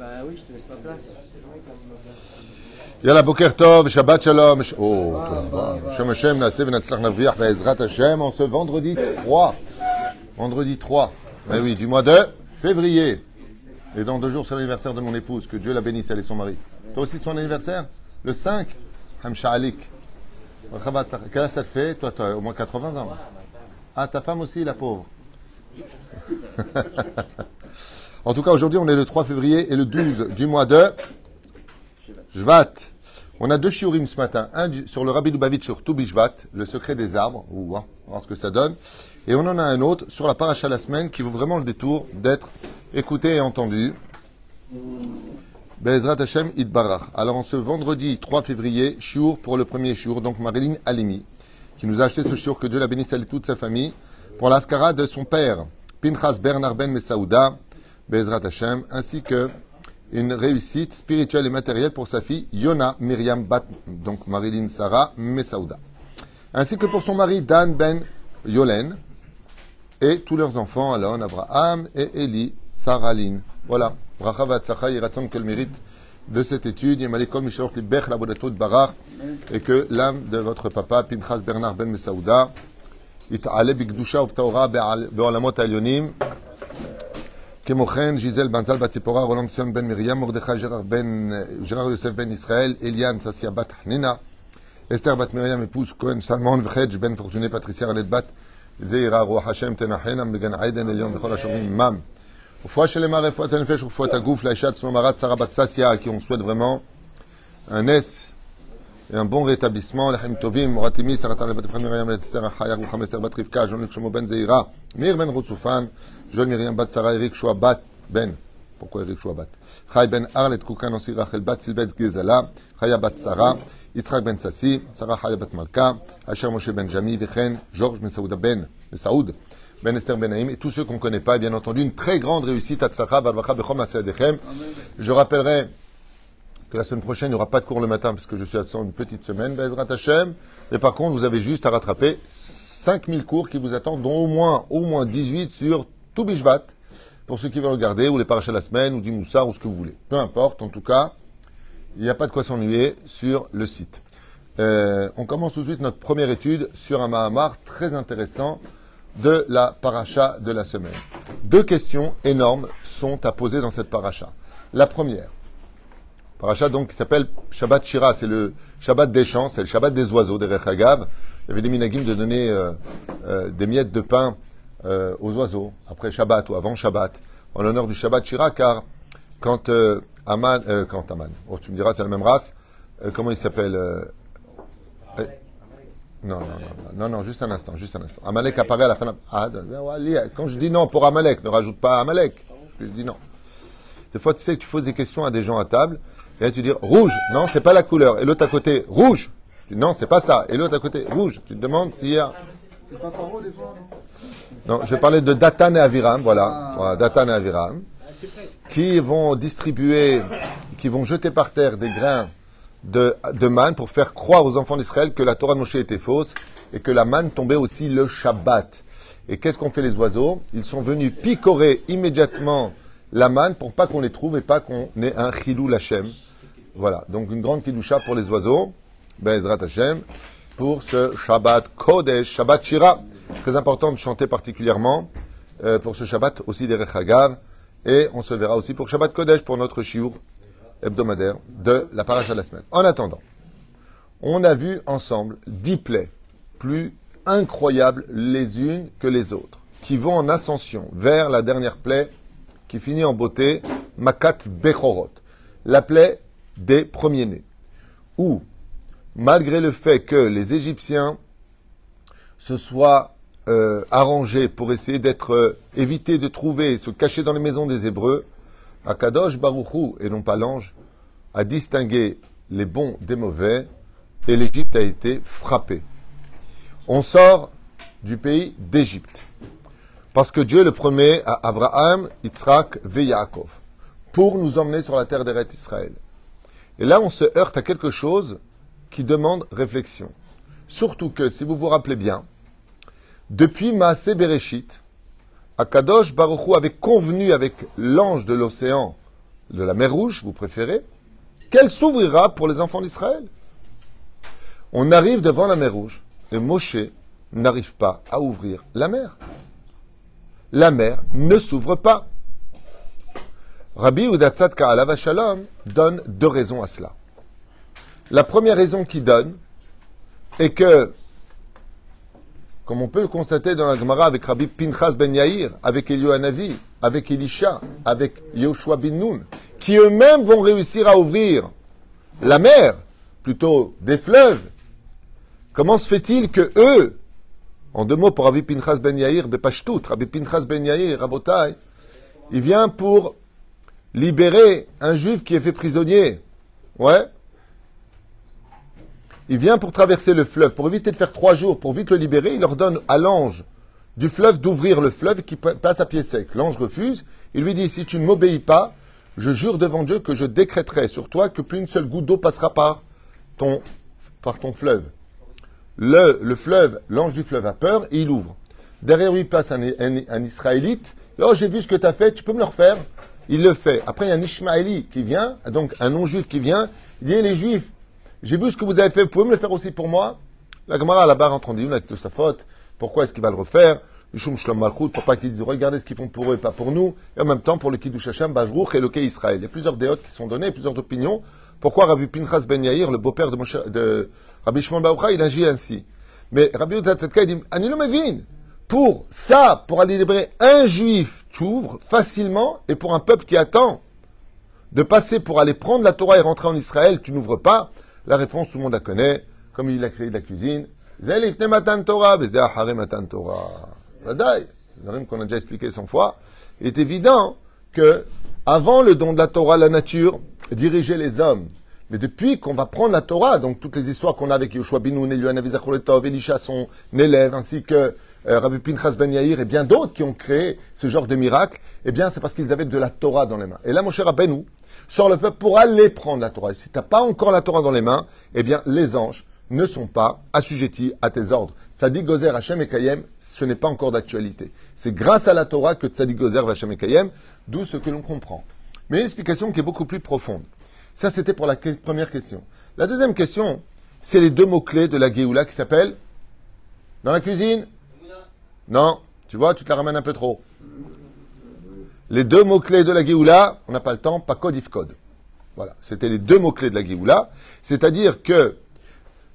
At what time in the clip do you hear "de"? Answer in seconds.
12.00-12.16, 14.94-15.02, 30.66-30.92, 54.92-55.06, 76.27-76.43, 78.49-78.55, 80.31-80.37, 137.58-137.64, 148.52-148.56, 152.26-152.32, 155.60-155.66, 159.16-159.46, 160.40-160.52, 172.02-172.14, 173.92-174.00, 189.06-189.14, 205.20-205.32, 212.84-213.16, 213.32-213.48, 215.54-215.60, 233.92-233.96, 241.48-241.88, 242.32-242.38, 266.18-266.28, 298.24-298.34, 299.50-299.62, 339.26-339.36, 350.90-350.96, 393.30-394.10, 404.72-404.82, 410.08-410.14, 419.12-419.18, 431.06-431.16, 432.64-432.78, 454.88-454.96, 462.82-462.90, 466.70-466.74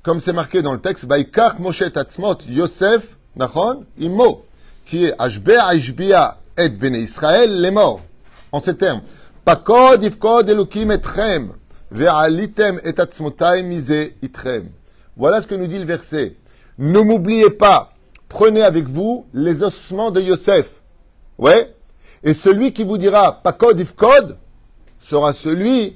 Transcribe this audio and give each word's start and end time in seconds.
comme 0.03 0.19
c'est 0.19 0.33
marqué 0.33 0.61
dans 0.61 0.73
le 0.73 0.79
texte, 0.79 1.07
Baikach 1.07 1.57
Moshe 1.57 1.91
Tatzmot 1.91 2.37
Yosef 2.47 3.15
Nachon 3.35 3.85
Imo, 3.97 4.45
qui 4.85 5.05
est 5.05 5.13
Ashbea 5.17 5.65
Ashbia 5.65 6.37
et 6.57 6.69
Bene 6.69 6.95
Israël, 6.95 7.59
les 7.59 7.71
morts. 7.71 8.01
En 8.51 8.61
ces 8.61 8.75
termes, 8.75 9.01
Pakod 9.45 10.03
Ifkod 10.03 10.49
Elokim 10.49 10.91
Etrem, 10.91 11.53
Ve'alitem 11.91 12.79
et 12.83 12.99
Atzmotai 12.99 13.63
Mise 13.63 14.11
Itrem. 14.21 14.69
Voilà 15.17 15.41
ce 15.41 15.47
que 15.47 15.55
nous 15.55 15.67
dit 15.67 15.79
le 15.79 15.85
verset. 15.85 16.35
Ne 16.77 16.99
m'oubliez 16.99 17.49
pas, 17.49 17.91
prenez 18.29 18.61
avec 18.61 18.87
vous 18.87 19.25
les 19.33 19.63
ossements 19.63 20.11
de 20.11 20.21
Yosef. 20.21 20.69
Ouais? 21.37 21.74
Et 22.25 22.33
celui 22.33 22.73
qui 22.73 22.83
vous 22.83 22.97
dira 22.97 23.31
Pakod 23.31 23.79
Ifkod 23.79 24.37
sera 24.99 25.31
celui 25.31 25.95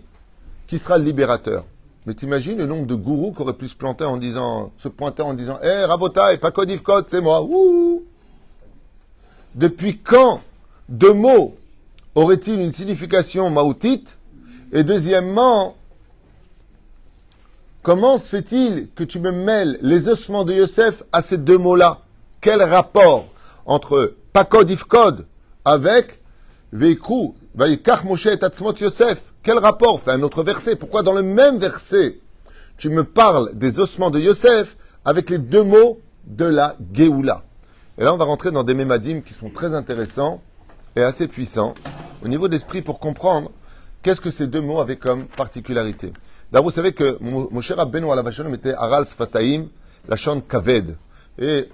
qui 0.67 0.77
sera 0.77 0.99
le 0.99 1.03
libérateur. 1.03 1.65
Mais 2.05 2.13
t'imagines 2.13 2.59
le 2.59 2.67
nombre 2.67 2.85
de 2.85 2.93
gourous 2.93 3.33
qui 3.33 3.41
auraient 3.41 3.53
pu 3.53 3.67
se 3.67 3.75
planter 3.75 4.05
en 4.05 4.17
disant, 4.17 4.71
se 4.77 4.87
pointer 4.87 5.23
en 5.23 5.33
disant, 5.33 5.59
hé, 5.63 5.85
hey, 5.89 6.37
pas 6.37 6.51
Kodivkot, 6.51 7.03
c'est 7.07 7.19
moi. 7.19 7.41
Ouh 7.41 8.03
Depuis 9.55 9.97
quand 9.97 10.41
deux 10.87 11.13
mots 11.13 11.57
auraient-ils 12.13 12.61
une 12.61 12.73
signification 12.73 13.49
maoutite? 13.49 14.17
Et 14.71 14.83
deuxièmement, 14.83 15.75
comment 17.81 18.19
se 18.19 18.29
fait-il 18.29 18.89
que 18.95 19.03
tu 19.03 19.19
me 19.19 19.31
mêles 19.31 19.79
les 19.81 20.07
ossements 20.07 20.45
de 20.45 20.53
Yosef 20.53 21.01
à 21.11 21.23
ces 21.23 21.39
deux 21.39 21.57
mots-là? 21.57 22.01
Quel 22.39 22.61
rapport 22.61 23.25
entre 23.65 24.13
Pakodivkod 24.31 25.25
avec 25.65 26.18
Veikrou, 26.71 27.35
Vaikach 27.55 28.03
Moshe 28.03 28.27
et 28.27 28.43
Atzmot 28.43 28.73
Yosef 28.73 29.23
quel 29.41 29.57
rapport 29.57 30.01
fait 30.01 30.11
un 30.11 30.21
autre 30.21 30.43
verset 30.43 30.75
Pourquoi 30.75 31.01
dans 31.01 31.13
le 31.13 31.23
même 31.23 31.59
verset, 31.59 32.19
tu 32.77 32.89
me 32.89 33.05
parles 33.05 33.51
des 33.53 33.79
ossements 33.79 34.09
de 34.09 34.19
Yosef 34.19 34.75
avec 35.05 35.29
les 35.29 35.37
deux 35.37 35.63
mots 35.63 35.99
de 36.25 36.45
la 36.45 36.75
Géoula? 36.93 37.43
Et 37.97 38.03
là, 38.03 38.13
on 38.13 38.17
va 38.17 38.25
rentrer 38.25 38.51
dans 38.51 38.63
des 38.63 38.73
mémadim 38.73 39.21
qui 39.21 39.33
sont 39.33 39.49
très 39.49 39.73
intéressants 39.73 40.41
et 40.97 41.01
assez 41.01 41.29
puissants 41.29 41.73
au 42.23 42.27
niveau 42.27 42.49
d'esprit 42.49 42.81
pour 42.81 42.99
comprendre 42.99 43.51
qu'est-ce 44.03 44.19
que 44.19 44.29
ces 44.29 44.47
deux 44.47 44.61
mots 44.61 44.81
avaient 44.81 44.97
comme 44.97 45.25
particularité. 45.25 46.11
D'abord, 46.51 46.65
vous 46.65 46.75
savez 46.75 46.91
que 46.91 47.17
mon 47.21 47.61
cher 47.61 47.79
Abbenou 47.79 48.11
Alavashalom 48.11 48.53
était 48.53 48.73
Aral 48.73 49.05
Sfataim, 49.05 49.67
la 50.07 50.17
Kaved. 50.17 50.97
Et 51.37 51.69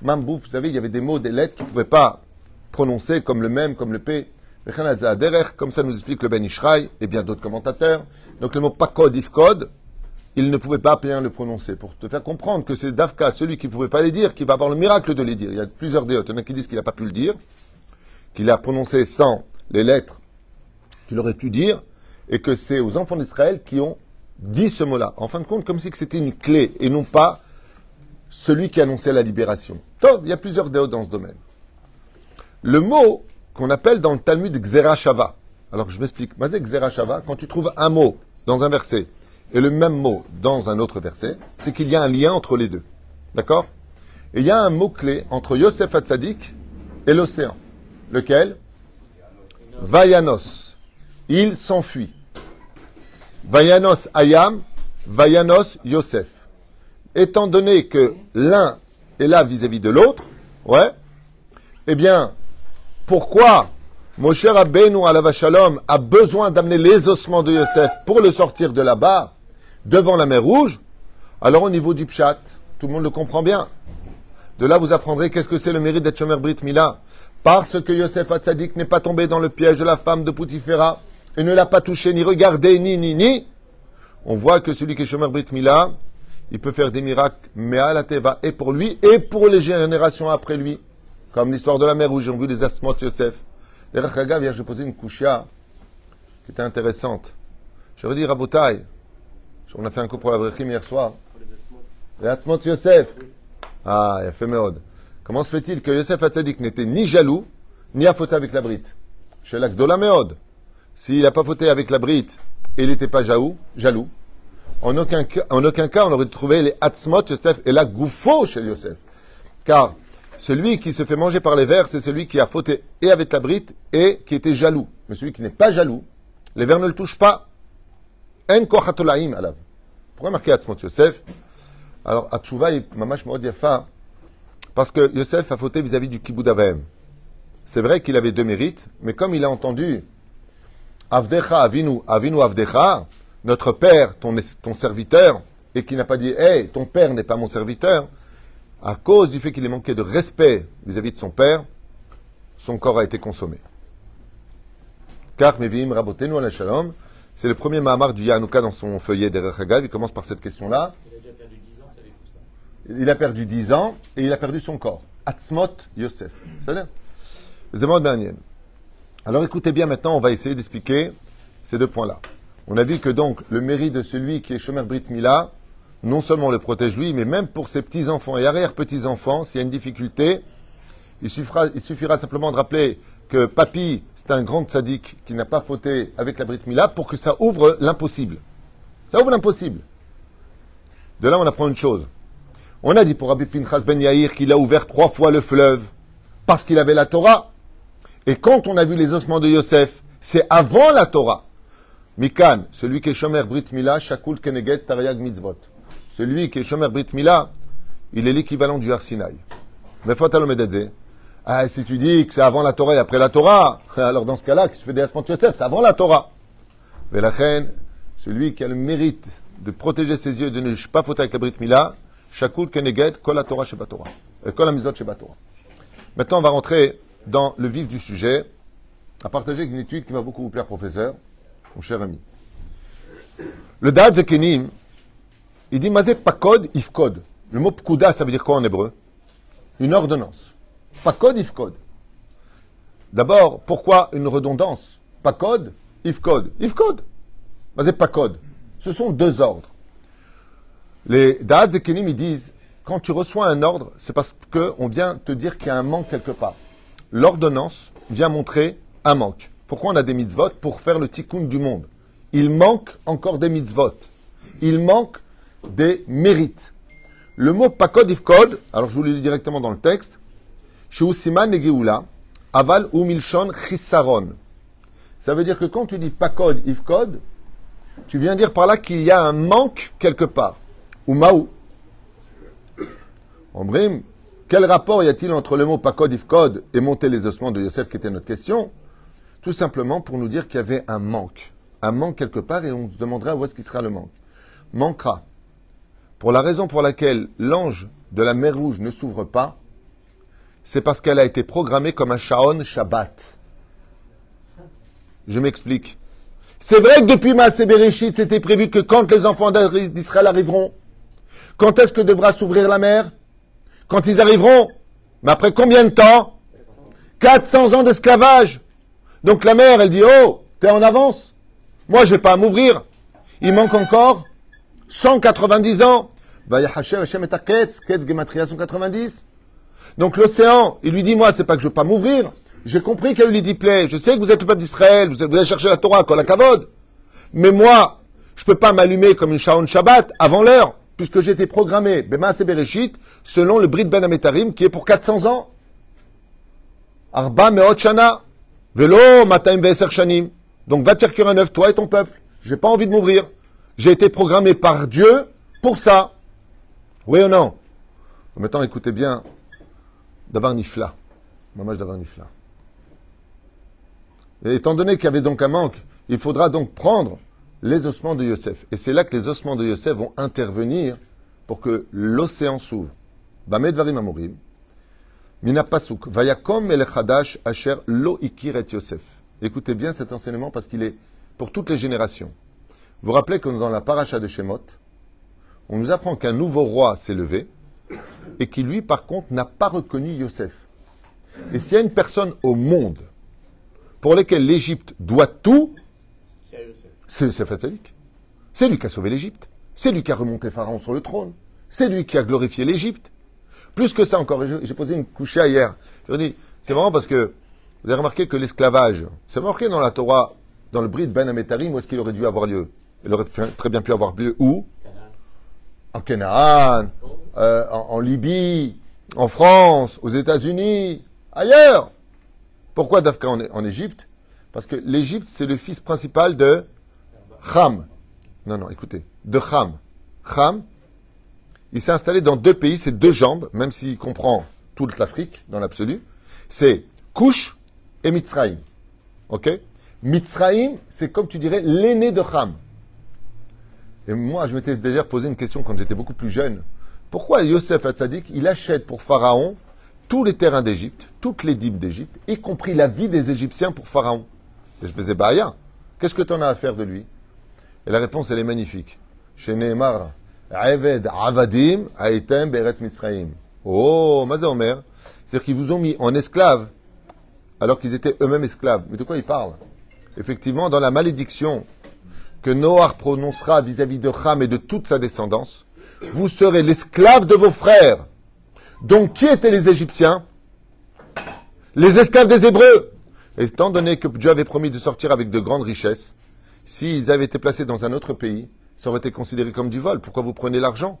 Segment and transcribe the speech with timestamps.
[0.00, 2.22] Mambouf, vous savez, il y avait des mots, des lettres qu'il ne pouvaient pas
[2.76, 4.28] prononcer comme le même, comme le P
[5.56, 8.04] comme ça nous explique le Ben Ishraï et bien d'autres commentateurs.
[8.40, 9.70] Donc le mot pakod, ifkod,
[10.34, 11.76] il ne pouvait pas bien le prononcer.
[11.76, 14.44] Pour te faire comprendre que c'est Dafka, celui qui ne pouvait pas les dire, qui
[14.44, 15.50] va avoir le miracle de les dire.
[15.52, 16.28] Il y a plusieurs déotes.
[16.28, 17.34] Il y en a qui disent qu'il n'a pas pu le dire,
[18.34, 20.20] qu'il a prononcé sans les lettres
[21.08, 21.82] qu'il aurait pu dire,
[22.28, 23.96] et que c'est aux enfants d'Israël qui ont
[24.40, 25.14] dit ce mot-là.
[25.16, 27.40] En fin de compte, comme si c'était une clé, et non pas
[28.28, 29.78] celui qui annonçait la libération.
[30.00, 31.36] Tov, il y a plusieurs déotes dans ce domaine.
[32.66, 33.22] Le mot
[33.54, 35.36] qu'on appelle dans le Talmud Xerashava.
[35.72, 36.36] Alors je m'explique.
[36.36, 39.06] Mazé Xerashava, quand tu trouves un mot dans un verset
[39.54, 42.56] et le même mot dans un autre verset, c'est qu'il y a un lien entre
[42.56, 42.82] les deux.
[43.36, 43.66] D'accord?
[44.34, 46.56] Et il y a un mot-clé entre Yosef Hatzadik
[47.06, 47.56] et l'océan.
[48.10, 48.56] Lequel?
[49.80, 50.76] Vayanos.
[51.28, 52.12] il s'enfuit.
[53.44, 54.62] Vayanos Ayam,
[55.06, 56.26] Vayanos Yosef.
[57.14, 58.78] Étant donné que l'un
[59.20, 60.24] est là vis-à-vis de l'autre,
[60.64, 60.90] ouais,
[61.86, 62.32] eh bien,
[63.06, 63.70] pourquoi
[64.18, 68.82] Moshe Rabbeinu Alava Shalom a besoin d'amener les ossements de Yosef pour le sortir de
[68.82, 69.34] là-bas,
[69.84, 70.80] devant la mer Rouge
[71.40, 72.38] Alors au niveau du Pshat,
[72.78, 73.68] tout le monde le comprend bien.
[74.58, 76.98] De là, vous apprendrez qu'est-ce que c'est le mérite d'être Shomer Brit Mila.
[77.42, 81.00] Parce que Yosef Hatzadik n'est pas tombé dans le piège de la femme de Poutifera
[81.36, 83.46] et ne l'a pas touché, ni regardé, ni, ni, ni.
[84.24, 85.90] On voit que celui qui est Shomer Brit Mila,
[86.50, 89.60] il peut faire des miracles, mais à la Teva, et pour lui, et pour les
[89.60, 90.80] générations après lui.
[91.36, 93.34] Comme l'histoire de la mer où j'ai vu les de Yosef.
[93.92, 95.44] D'ailleurs, Kagav, hier, j'ai posé une couchia
[96.46, 97.34] qui était intéressante.
[97.94, 98.86] Je redis, Rabotai,
[99.74, 101.12] on a fait un coup pour la vraie hier soir.
[102.22, 103.08] Les de Yosef.
[103.84, 104.80] Ah, il a fait méode.
[105.24, 107.44] Comment se fait-il que Yosef Hatzadik n'était ni jaloux,
[107.94, 108.96] ni à fauter avec la brite?
[109.42, 110.38] Chez l'Akdola Méode.
[110.94, 112.38] S'il n'a pas fauté avec la brite
[112.78, 114.08] et il n'était pas jaloux, jaloux,
[114.80, 118.62] en aucun, en aucun cas on aurait trouvé les Hatzmot Yosef et la Goufo chez
[118.62, 118.96] Yosef.
[119.66, 119.96] Car
[120.38, 123.32] celui qui se fait manger par les vers, c'est celui qui a fauté et avec
[123.32, 124.88] la brite et qui était jaloux.
[125.08, 126.04] Mais celui qui n'est pas jaloux,
[126.54, 127.48] les vers ne le touchent pas.
[128.48, 129.54] En kochatolaim alav.
[130.14, 131.22] Pourquoi marquer Hatzmot Yosef
[132.04, 132.30] Alors,
[132.96, 133.24] mamash
[134.74, 136.50] parce que Yosef a fauté vis-à-vis du kibbutz.
[137.64, 140.04] C'est vrai qu'il avait deux mérites, mais comme il a entendu
[141.10, 143.06] Avdecha Avinu, Avinu Avdecha,
[143.44, 145.40] notre père, ton, ton serviteur,
[145.74, 148.06] et qui n'a pas dit, hey, ton père n'est pas mon serviteur,
[148.86, 151.64] à cause du fait qu'il ait manqué de respect vis-à-vis de son père,
[152.56, 153.58] son corps a été consommé.
[155.36, 156.92] Car Mevim Rabotenu al Shalom,
[157.34, 160.94] c'est le premier Mahamar du Yanouka dans son feuillet d'Erech Il commence par cette question-là.
[162.88, 165.02] Il a perdu 10 ans et il a perdu son corps.
[165.26, 165.66] Atzmot
[165.96, 166.30] Yosef.
[166.64, 166.88] C'est bien?
[169.24, 171.10] Alors écoutez bien maintenant, on va essayer d'expliquer
[171.64, 172.20] ces deux points-là.
[172.68, 175.50] On a vu que donc le mérite de celui qui est Shomer Brit Mila,
[176.02, 179.64] non seulement le protège lui, mais même pour ses petits-enfants et arrière-petits-enfants, s'il y a
[179.64, 180.40] une difficulté,
[181.22, 186.12] il suffira, simplement de rappeler que Papy, c'est un grand sadique qui n'a pas fauté
[186.18, 188.36] avec la Brit Mila pour que ça ouvre l'impossible.
[189.08, 189.80] Ça ouvre l'impossible.
[191.20, 192.06] De là, on apprend une chose.
[192.82, 195.82] On a dit pour Rabbi Pinchas Ben Yair qu'il a ouvert trois fois le fleuve
[196.44, 197.52] parce qu'il avait la Torah.
[198.26, 201.44] Et quand on a vu les ossements de Yosef, c'est avant la Torah.
[202.18, 205.56] Mikan, celui qui est Shomer Brit Mila, Shakul Keneget Tariag Mitzvot.
[206.16, 207.50] Celui qui est Shomer Brit Mila,
[208.14, 209.36] il est l'équivalent du Arsinaï.
[210.06, 210.30] Mais faut
[211.44, 214.36] Ah, si tu dis que c'est avant la Torah et après la Torah, alors dans
[214.36, 216.30] ce cas-là, que tu fais des de Yosef, c'est avant la Torah.
[217.12, 217.70] Mais la reine,
[218.16, 219.26] celui qui a le mérite
[219.58, 221.94] de protéger ses yeux, de ne pas fauter avec la Brit Mila,
[222.32, 224.08] Shakul Keneget Kol Torah Sheba Torah.
[224.46, 225.34] Euh, Kol Torah.
[226.16, 228.46] Maintenant, on va rentrer dans le vif du sujet,
[229.22, 231.14] à partager une étude qui va beaucoup vous plaire, professeur
[231.74, 232.18] mon cher ami.
[233.80, 234.68] Le Dad Zekenim,
[235.72, 237.22] il dit Mazé pakod ifkod.
[237.50, 238.92] Le mot pkuda, ça veut dire quoi en hébreu?
[239.80, 240.54] Une ordonnance.
[241.04, 241.74] Pakod ifkod.
[243.12, 244.98] D'abord, pourquoi une redondance?
[245.22, 245.72] Pakod,
[246.04, 246.52] ifkod.
[246.60, 247.02] Ifkod.
[247.76, 248.38] Mazé pakod.
[248.80, 249.68] Ce sont deux ordres.
[251.06, 252.52] Les Dad Zekenim, ils disent
[252.84, 255.82] quand tu reçois un ordre, c'est parce qu'on vient te dire qu'il y a un
[255.82, 256.54] manque quelque part.
[257.10, 259.50] L'ordonnance vient montrer un manque.
[259.66, 260.50] Pourquoi on a des mitzvot?
[260.60, 261.86] Pour faire le tikkun du monde.
[262.32, 263.94] Il manque encore des mitzvot.
[264.62, 265.18] Il manque
[265.68, 266.72] des mérites.
[267.36, 270.18] Le mot pakod ifkod, alors je vous le lis directement dans le texte,
[270.90, 272.04] Sheusiman negeula,
[272.52, 273.06] aval ou
[273.68, 274.28] chisaron.
[275.20, 277.20] Ça veut dire que quand tu dis pakod ifkod,
[278.08, 280.56] tu viens dire par là qu'il y a un manque quelque part.
[281.06, 281.48] Ou maou.
[283.54, 284.02] En brime,
[284.48, 287.88] quel rapport y a-t-il entre le mot pakod ifkod et monter les ossements de Yosef
[287.88, 288.70] qui était notre question?
[289.42, 291.52] Tout simplement pour nous dire qu'il y avait un manque.
[291.82, 294.10] Un manque quelque part et on se demanderait où est-ce qu'il sera le manque.
[294.72, 295.24] Manquera.
[296.18, 299.58] Pour la raison pour laquelle l'ange de la mer Rouge ne s'ouvre pas,
[300.64, 303.24] c'est parce qu'elle a été programmée comme un Shaon Shabbat.
[305.28, 305.98] Je m'explique.
[306.58, 310.72] C'est vrai que depuis Maasé Bereshit, c'était prévu que quand les enfants d'Israël arriveront,
[311.58, 313.10] quand est-ce que devra s'ouvrir la mer?
[313.88, 314.68] Quand ils arriveront?
[315.22, 316.38] Mais après combien de temps?
[317.20, 318.60] 400 ans d'esclavage.
[319.22, 321.34] Donc la mère, elle dit, oh, t'es en avance.
[321.88, 322.82] Moi, je vais pas à m'ouvrir.
[323.40, 324.24] Il manque encore
[324.88, 326.10] 190 ans.
[329.98, 332.32] Donc l'océan, il lui dit, moi, c'est pas que je veux pas m'ouvrir.
[332.64, 333.88] J'ai compris qu'il eu les diplômes.
[333.88, 335.08] Je sais que vous êtes le peuple d'Israël.
[335.08, 336.68] Vous, allez chercher la Torah, la kavod.
[337.32, 338.00] Mais moi,
[338.34, 342.32] je peux pas m'allumer comme une Shaon Shabbat avant l'heure, puisque j'ai été programmé, Bema
[342.32, 345.50] Bereshit, selon le Brit Ben Ametarim, qui est pour 400 ans.
[347.12, 348.22] Arba Meot Shana.
[348.74, 350.28] Velo Mataim Shanim.
[350.66, 352.20] Donc va te faire cuire un œuf, toi et ton peuple.
[352.44, 353.24] J'ai pas envie de m'ouvrir.
[353.78, 355.26] J'ai été programmé par Dieu
[355.60, 356.14] pour ça.
[357.06, 357.54] Oui ou non?
[358.36, 359.22] Maintenant, écoutez bien.
[360.30, 360.94] D'abord Nifla.
[361.54, 362.26] Mamage d'abord Nifla.
[364.44, 365.76] Étant donné qu'il y avait donc un manque,
[366.08, 367.18] il faudra donc prendre
[367.62, 368.66] les ossements de Yosef.
[368.70, 370.98] Et c'est là que les ossements de Yosef vont intervenir
[371.46, 372.90] pour que l'océan s'ouvre.
[373.46, 374.36] Bamedvarim Amorim.
[375.42, 376.08] Mina Pasuk.
[376.08, 379.00] Vayakom Melechadash Asher Lo Ikir Yosef.
[379.42, 380.94] Écoutez bien cet enseignement parce qu'il est
[381.36, 382.32] pour toutes les générations.
[383.02, 384.60] Vous vous rappelez que dans la paracha de Shemot,
[385.68, 387.48] on nous apprend qu'un nouveau roi s'est levé
[388.40, 390.52] et qui, lui, par contre, n'a pas reconnu Yosef.
[391.52, 392.98] Et s'il y a une personne au monde
[394.00, 395.74] pour laquelle l'Égypte doit tout,
[397.06, 397.52] c'est Yosef.
[398.54, 399.48] C'est lui qui a sauvé l'Égypte.
[399.74, 401.34] C'est lui qui a remonté Pharaon sur le trône.
[401.68, 403.10] C'est lui qui a glorifié l'Égypte.
[403.74, 405.76] Plus que ça encore, j'ai posé une couche hier.
[406.08, 407.34] Je dis, c'est marrant parce que
[407.84, 410.34] vous avez remarqué que l'esclavage, c'est marqué dans la Torah,
[410.72, 412.70] dans le Brit Ben Ametarim, où est-ce qu'il aurait dû avoir lieu?
[413.04, 414.66] Il aurait très bien pu avoir lieu où?
[415.92, 416.90] En Canaan,
[417.36, 418.76] euh, en, Libye,
[419.16, 421.90] en France, aux États-Unis, ailleurs.
[422.74, 424.06] Pourquoi Dafka en, Égypte?
[424.52, 426.66] Parce que l'Égypte, c'est le fils principal de
[427.54, 427.86] Ham.
[428.46, 429.72] Non, non, écoutez, de Ham.
[430.36, 430.62] Ham,
[431.72, 435.60] il s'est installé dans deux pays, c'est deux jambes, même s'il comprend toute l'Afrique dans
[435.60, 436.02] l'absolu.
[436.48, 436.84] C'est
[437.14, 437.56] Kush
[438.04, 438.58] et Mitzrayim.
[439.28, 439.50] Ok?
[440.02, 442.54] Mitzrayim, c'est comme tu dirais l'aîné de Ham.
[444.08, 446.62] Et moi, je m'étais déjà posé une question quand j'étais beaucoup plus jeune.
[447.10, 449.56] Pourquoi Yosef Hatzadik, il achète pour Pharaon
[450.08, 453.88] tous les terrains d'Égypte, toutes les dîmes d'Égypte, y compris la vie des Égyptiens pour
[453.88, 454.24] Pharaon?
[454.82, 455.54] Et je me disais, bah rien.
[455.98, 457.04] Qu'est-ce que tu en as à faire de lui?
[457.86, 458.98] Et la réponse, elle est magnifique.
[459.36, 460.10] Chez Nehemar,
[460.50, 463.28] Aved Avadim Aitem Beretz Mitzrayim.
[463.64, 464.76] Oh, Mazaomer.
[465.26, 466.68] C'est-à-dire qu'ils vous ont mis en esclaves
[467.58, 468.84] alors qu'ils étaient eux-mêmes esclaves.
[468.90, 469.54] Mais de quoi ils parlent?
[470.18, 471.66] Effectivement, dans la malédiction
[472.46, 475.66] que Noah prononcera vis-à-vis de Ham et de toute sa descendance,
[476.12, 478.06] vous serez l'esclave de vos frères.
[478.82, 480.24] Donc, qui étaient les Égyptiens?
[481.74, 482.92] Les esclaves des Hébreux.
[483.36, 486.14] étant donné que Dieu avait promis de sortir avec de grandes richesses,
[486.64, 489.98] s'ils avaient été placés dans un autre pays, ça aurait été considéré comme du vol.
[489.98, 491.00] Pourquoi vous prenez l'argent?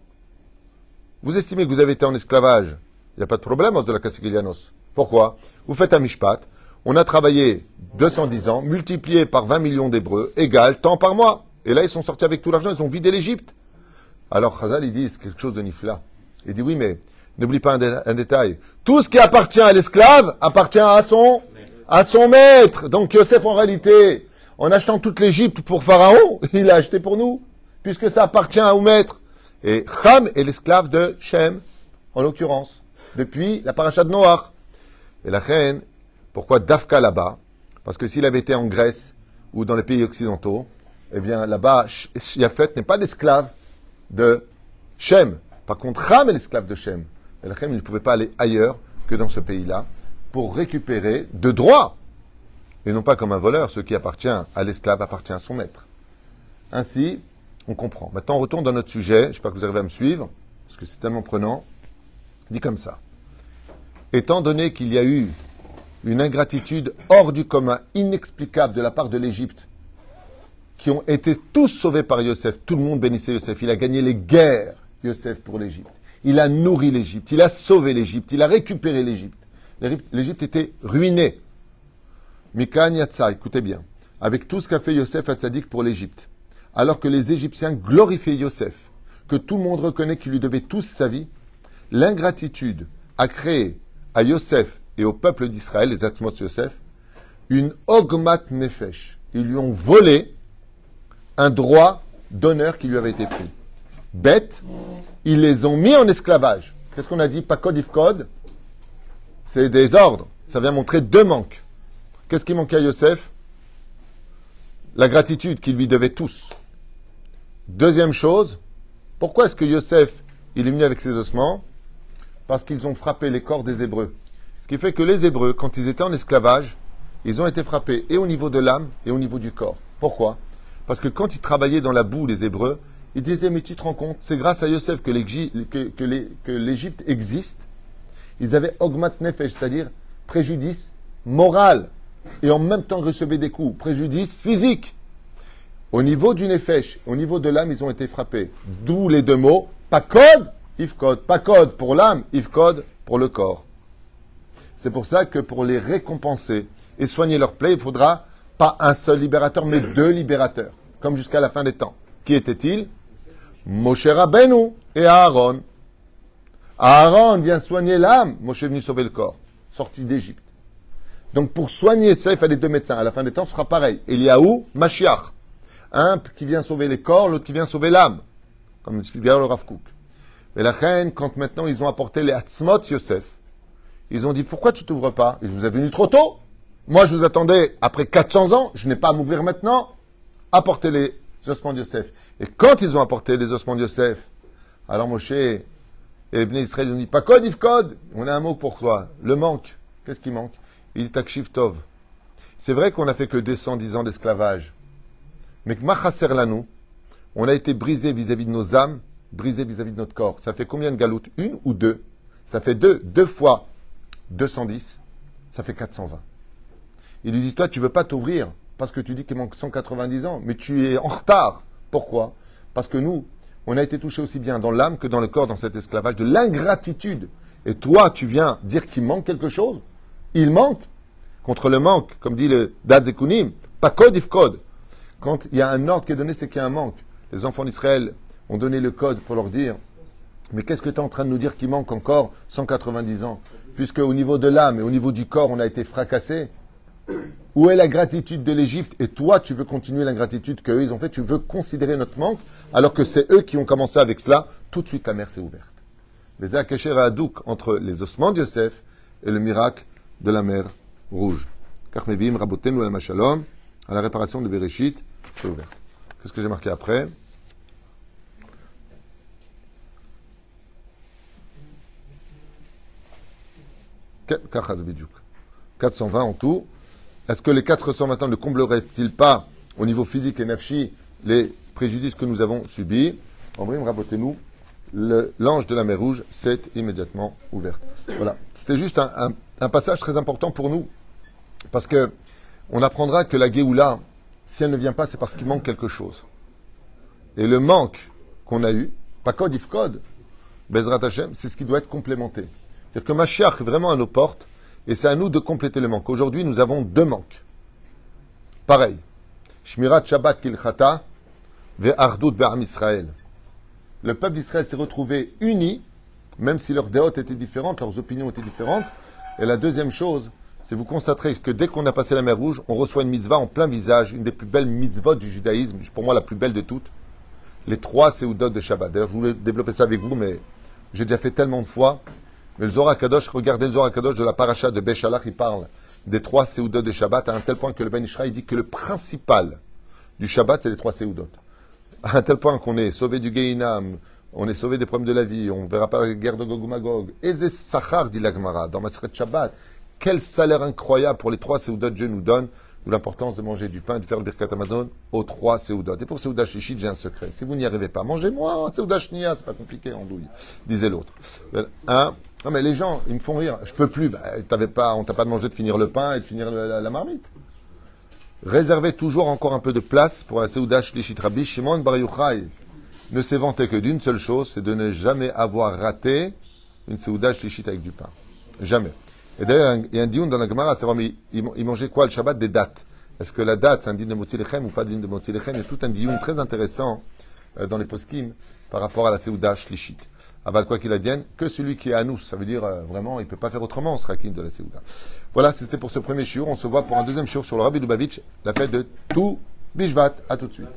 [1.22, 2.76] Vous estimez que vous avez été en esclavage.
[3.16, 4.72] Il n'y a pas de problème de la Castiglianos.
[4.96, 5.36] Pourquoi?
[5.68, 6.40] Vous faites un mishpat.
[6.88, 7.66] On a travaillé
[7.98, 11.44] 210 ans, multiplié par 20 millions d'Hébreux, égal temps par mois.
[11.64, 13.56] Et là, ils sont sortis avec tout l'argent, ils ont vidé l'Égypte.
[14.30, 16.00] Alors, Khazal, il dit, c'est quelque chose de nifla.
[16.46, 17.00] Il dit, oui, mais
[17.38, 18.58] n'oublie pas un, détail.
[18.84, 21.42] Tout ce qui appartient à l'esclave appartient à son,
[21.88, 22.88] à son maître.
[22.88, 27.42] Donc, Yosef, en réalité, en achetant toute l'Égypte pour Pharaon, il a acheté pour nous
[27.82, 29.20] puisque ça appartient au maître.
[29.64, 31.58] Et Ham est l'esclave de Shem,
[32.14, 32.84] en l'occurrence,
[33.16, 34.52] depuis la paracha de Noach.
[35.24, 35.80] Et la reine,
[36.36, 37.38] pourquoi Dafka là-bas?
[37.82, 39.14] Parce que s'il avait été en Grèce
[39.54, 40.66] ou dans les pays occidentaux,
[41.14, 41.86] eh bien là-bas,
[42.36, 43.48] Yafet n'est pas l'esclave
[44.10, 44.46] de
[44.98, 45.38] Shem.
[45.64, 47.06] Par contre, Ham est l'esclave de Shem.
[47.42, 49.86] Et la reine, il ne pouvait pas aller ailleurs que dans ce pays-là
[50.30, 51.96] pour récupérer de droit.
[52.84, 55.86] Et non pas comme un voleur, ce qui appartient à l'esclave appartient à son maître.
[56.70, 57.18] Ainsi,
[57.66, 58.10] on comprend.
[58.12, 59.28] Maintenant, on retourne dans notre sujet.
[59.28, 60.28] J'espère que vous arrivez à me suivre,
[60.66, 61.64] parce que c'est tellement prenant.
[62.50, 62.98] Dit comme ça.
[64.12, 65.30] Étant donné qu'il y a eu
[66.06, 69.68] une ingratitude hors du commun, inexplicable de la part de l'Égypte,
[70.78, 74.00] qui ont été tous sauvés par Yosef, tout le monde bénissait Yosef, il a gagné
[74.00, 75.90] les guerres, Yosef, pour l'Égypte.
[76.24, 79.38] Il a nourri l'Égypte, il a sauvé l'Égypte, il a récupéré l'Égypte.
[80.12, 81.40] L'Égypte était ruinée.
[82.54, 83.82] Mikan Yatsa, écoutez bien,
[84.20, 86.28] avec tout ce qu'a fait Yosef Hatzadik pour l'Égypte
[86.76, 88.90] alors que les Égyptiens glorifiaient Yosef,
[89.28, 91.26] que tout le monde reconnaît qu'il lui devait tous sa vie,
[91.90, 93.80] l'ingratitude a créé
[94.14, 96.72] à Yosef et au peuple d'Israël, les Atmos Yosef,
[97.48, 99.18] une ogmat nefesh.
[99.34, 100.34] Ils lui ont volé
[101.36, 103.50] un droit d'honneur qui lui avait été pris.
[104.14, 104.62] Bête,
[105.24, 106.74] ils les ont mis en esclavage.
[106.94, 107.42] Qu'est-ce qu'on a dit?
[107.42, 108.26] Pas code.
[109.46, 110.26] C'est des ordres.
[110.46, 111.62] Ça vient montrer deux manques.
[112.28, 113.30] Qu'est-ce qui manquait à Yosef?
[114.96, 116.48] La gratitude qu'il lui devait tous.
[117.68, 118.58] Deuxième chose,
[119.18, 120.22] pourquoi est-ce que Yosef
[120.54, 121.62] il est venu avec ses ossements?
[122.46, 124.14] Parce qu'ils ont frappé les corps des Hébreux.
[124.66, 126.76] Ce qui fait que les Hébreux, quand ils étaient en esclavage,
[127.24, 129.76] ils ont été frappés et au niveau de l'âme et au niveau du corps.
[130.00, 130.38] Pourquoi?
[130.88, 132.80] Parce que quand ils travaillaient dans la boue, les Hébreux,
[133.14, 135.12] ils disaient, mais tu te rends compte, c'est grâce à Yosef que
[136.50, 137.68] l'Égypte existe.
[138.40, 139.88] Ils avaient augment nefesh, c'est-à-dire
[140.26, 141.88] préjudice moral,
[142.42, 144.96] et en même temps recevaient des coups, préjudice physique.
[145.92, 148.50] Au niveau du nefesh, au niveau de l'âme, ils ont été frappés.
[148.84, 150.50] D'où les deux mots, pas code,
[150.80, 151.20] if code.
[151.20, 153.62] Pas code pour l'âme, if code pour le corps.
[154.76, 156.66] C'est pour ça que pour les récompenser
[156.98, 158.26] et soigner leur plaie, il faudra
[158.58, 161.94] Pas un seul libérateur, mais deux libérateurs, comme jusqu'à la fin des temps.
[162.24, 162.88] Qui était-il?
[163.66, 165.60] Moshe Rabbeinu et Aaron.
[166.78, 169.36] Aaron vient soigner l'âme, Moshe est venu sauver le corps,
[169.72, 170.42] sorti d'Égypte.
[171.34, 172.96] Donc pour soigner ça, il fallait deux médecins.
[172.96, 174.00] À la fin des temps, ce sera pareil.
[174.08, 175.32] Eliaou, Mashiach.
[175.92, 178.20] Un qui vient sauver les corps, l'autre qui vient sauver l'âme.
[178.82, 179.80] Comme explique d'ailleurs le Rav Kook.
[180.54, 183.24] Mais la reine, quand maintenant ils ont apporté les Hatzmot Yosef,
[184.10, 185.38] ils ont dit pourquoi tu t'ouvres pas?
[185.42, 186.38] Ils vous avez venu trop tôt.
[186.88, 188.70] Moi, je vous attendais après 400 ans.
[188.74, 189.88] Je n'ai pas à m'ouvrir maintenant.
[190.52, 191.14] Apportez les
[191.48, 192.12] ossements de Yosef.
[192.38, 194.18] Et quand ils ont apporté les ossements de Yosef,
[194.88, 195.64] alors Moshe et
[196.32, 197.96] Ibn Israël ont dit pas code, code.
[198.14, 199.08] On a un mot pour toi.
[199.22, 199.76] Le manque.
[200.04, 200.52] Qu'est-ce qui manque?
[200.94, 201.76] Il dit Takshiv Tov.
[202.58, 204.72] C'est vrai qu'on a fait que 210 ans d'esclavage.
[205.64, 206.66] Mais que Machaser Lanou,
[207.34, 209.00] on a été brisé vis-à-vis de nos âmes,
[209.32, 210.38] brisé vis-à-vis de notre corps.
[210.38, 211.28] Ça fait combien de galoutes?
[211.36, 212.04] Une ou deux?
[212.46, 213.00] Ça fait deux.
[213.02, 213.66] Deux fois
[214.30, 215.00] 210,
[215.50, 216.20] ça fait 420.
[217.24, 220.26] Il lui dit, toi, tu veux pas t'ouvrir parce que tu dis qu'il manque 190
[220.26, 221.62] ans, mais tu es en retard.
[221.90, 222.34] Pourquoi?
[222.74, 223.26] Parce que nous,
[223.66, 226.16] on a été touché aussi bien dans l'âme que dans le corps dans cet esclavage
[226.16, 227.28] de l'ingratitude.
[227.64, 229.80] Et toi, tu viens dire qu'il manque quelque chose?
[230.34, 230.82] Il manque.
[231.42, 234.60] Contre le manque, comme dit le Dadzekunim, pas code if code.
[235.20, 236.96] Quand il y a un ordre qui est donné, c'est qu'il y a un manque.
[237.32, 238.14] Les enfants d'Israël
[238.48, 239.76] ont donné le code pour leur dire
[240.52, 243.40] Mais qu'est-ce que tu es en train de nous dire qu'il manque encore 190 ans?
[243.76, 246.48] Puisque au niveau de l'âme et au niveau du corps, on a été fracassé.
[247.54, 248.94] Où est la gratitude de l'Égypte?
[249.00, 251.10] Et toi, tu veux continuer l'ingratitude qu'eux, ils ont fait?
[251.10, 252.38] Tu veux considérer notre manque,
[252.72, 254.48] alors que c'est eux qui ont commencé avec cela.
[254.70, 255.64] Tout de suite, la mer s'est ouverte.
[256.40, 258.82] Les Akasher Hadouk entre les ossements de Yosef
[259.24, 259.84] et le miracle
[260.20, 260.64] de la mer
[261.10, 261.46] rouge.
[261.92, 263.44] Karmevim, Rabotem, la Shalom,
[263.88, 264.98] à la réparation de Bereshit,
[265.40, 265.68] c'est ouvert.
[266.20, 267.08] Qu'est-ce que j'ai marqué après
[274.26, 276.66] 420 en tout.
[277.28, 280.92] Est-ce que les 420 ne combleraient-ils pas, au niveau physique et nafshi,
[281.24, 283.18] les préjudices que nous avons subis?
[283.58, 284.36] Ambrim, rabotez-nous.
[284.92, 287.80] L'ange de la mer Rouge s'est immédiatement ouvert.
[288.16, 288.36] Voilà.
[288.54, 290.86] C'était juste un, passage très important pour nous.
[291.72, 292.10] Parce que
[292.70, 293.98] on apprendra que la Géoula,
[294.44, 296.24] si elle ne vient pas, c'est parce qu'il manque quelque chose.
[297.36, 298.10] Et le manque
[298.44, 298.92] qu'on a eu,
[299.24, 300.00] pas code if code,
[300.70, 302.44] Bezrat Hashem, c'est ce qui doit être complémenté.
[302.96, 304.46] C'est-à-dire que Mashiach est vraiment à nos portes
[304.86, 306.08] et c'est à nous de compléter le manque.
[306.08, 307.44] Aujourd'hui, nous avons deux manques.
[308.66, 308.96] Pareil.
[309.64, 311.04] Shmirat Shabbat Kilchata
[311.78, 313.08] Ve'ardut Be'am Israël.
[314.02, 315.82] Le peuple d'Israël s'est retrouvé uni,
[316.38, 318.86] même si leurs déotes étaient différentes, leurs opinions étaient différentes.
[319.38, 320.30] Et la deuxième chose,
[320.64, 323.36] c'est vous constaterez que dès qu'on a passé la mer Rouge, on reçoit une mitzvah
[323.36, 326.54] en plein visage, une des plus belles mitzvot du judaïsme, pour moi la plus belle
[326.54, 326.90] de toutes,
[327.66, 328.90] les trois séoudotes de Shabbat.
[328.90, 330.40] D'ailleurs, je voulais développer ça avec vous, mais
[330.94, 332.00] j'ai déjà fait tellement de fois
[332.58, 335.68] le Zohar Kadosh, regardez le Zohar Kadosh de la paracha de Béchalach, il parle
[336.06, 338.54] des trois séoudotes de Shabbat, à un tel point que le Ben Ishraï dit que
[338.54, 339.60] le principal
[340.18, 341.34] du Shabbat, c'est les trois séoudotes.
[342.02, 343.98] À un tel point qu'on est sauvé du Geinam,
[344.32, 346.44] on est sauvé des problèmes de la vie, on ne verra pas la guerre de
[346.44, 347.12] Gog Magog.
[347.22, 349.52] Eze Sachar, dit l'Agmara, dans Masret Shabbat.
[349.98, 352.48] Quel salaire incroyable pour les trois séoudotes Dieu nous donne,
[352.86, 356.00] l'importance de manger du pain et de faire le Birkat Amazon aux trois séoudotes.
[356.02, 357.30] Et pour Séouda Shishit, j'ai un secret.
[357.32, 360.28] Si vous n'y arrivez pas, mangez moins Séouda Shnia, c'est pas compliqué, en douille,
[360.66, 361.12] disait l'autre.
[361.88, 362.14] Un,
[362.46, 363.58] non, mais les gens, ils me font rire.
[363.64, 364.08] Je peux plus.
[364.08, 367.26] Bah, t'avais on t'a pas demandé de finir le pain et de finir la, marmite.
[368.44, 372.44] Réservez toujours encore un peu de place pour la Seouda Shlishit Rabbi Shimon Bar Yochai
[373.10, 376.34] ne s'est vanté que d'une seule chose, c'est de ne jamais avoir raté
[376.86, 378.10] une Seouda Shlishit avec du pain.
[378.60, 378.92] Jamais.
[379.40, 382.04] Et d'ailleurs, il y a un dioun dans la Gemara, c'est vraiment, il mangeait quoi
[382.04, 382.38] le Shabbat?
[382.38, 382.84] Des dates.
[383.18, 385.58] Est-ce que la date, c'est un din de Motsilechem ou pas din de Motsilechem Il
[385.58, 387.02] y a tout un dioun très intéressant
[387.58, 388.34] euh, dans les poskim
[388.70, 389.96] par rapport à la Seouda Shlishit.
[390.46, 392.18] Aval quoi qu'il advienne, que celui qui est à nous.
[392.18, 394.80] Ça veut dire euh, vraiment, il ne peut pas faire autrement, king de la Séouda.
[395.34, 396.46] Voilà, c'était pour ce premier shiur.
[396.46, 399.40] On se voit pour un deuxième shiur sur le Rabbi Lubavitch, la fête de tout
[399.74, 400.14] Bishvat.
[400.28, 400.68] À tout de suite.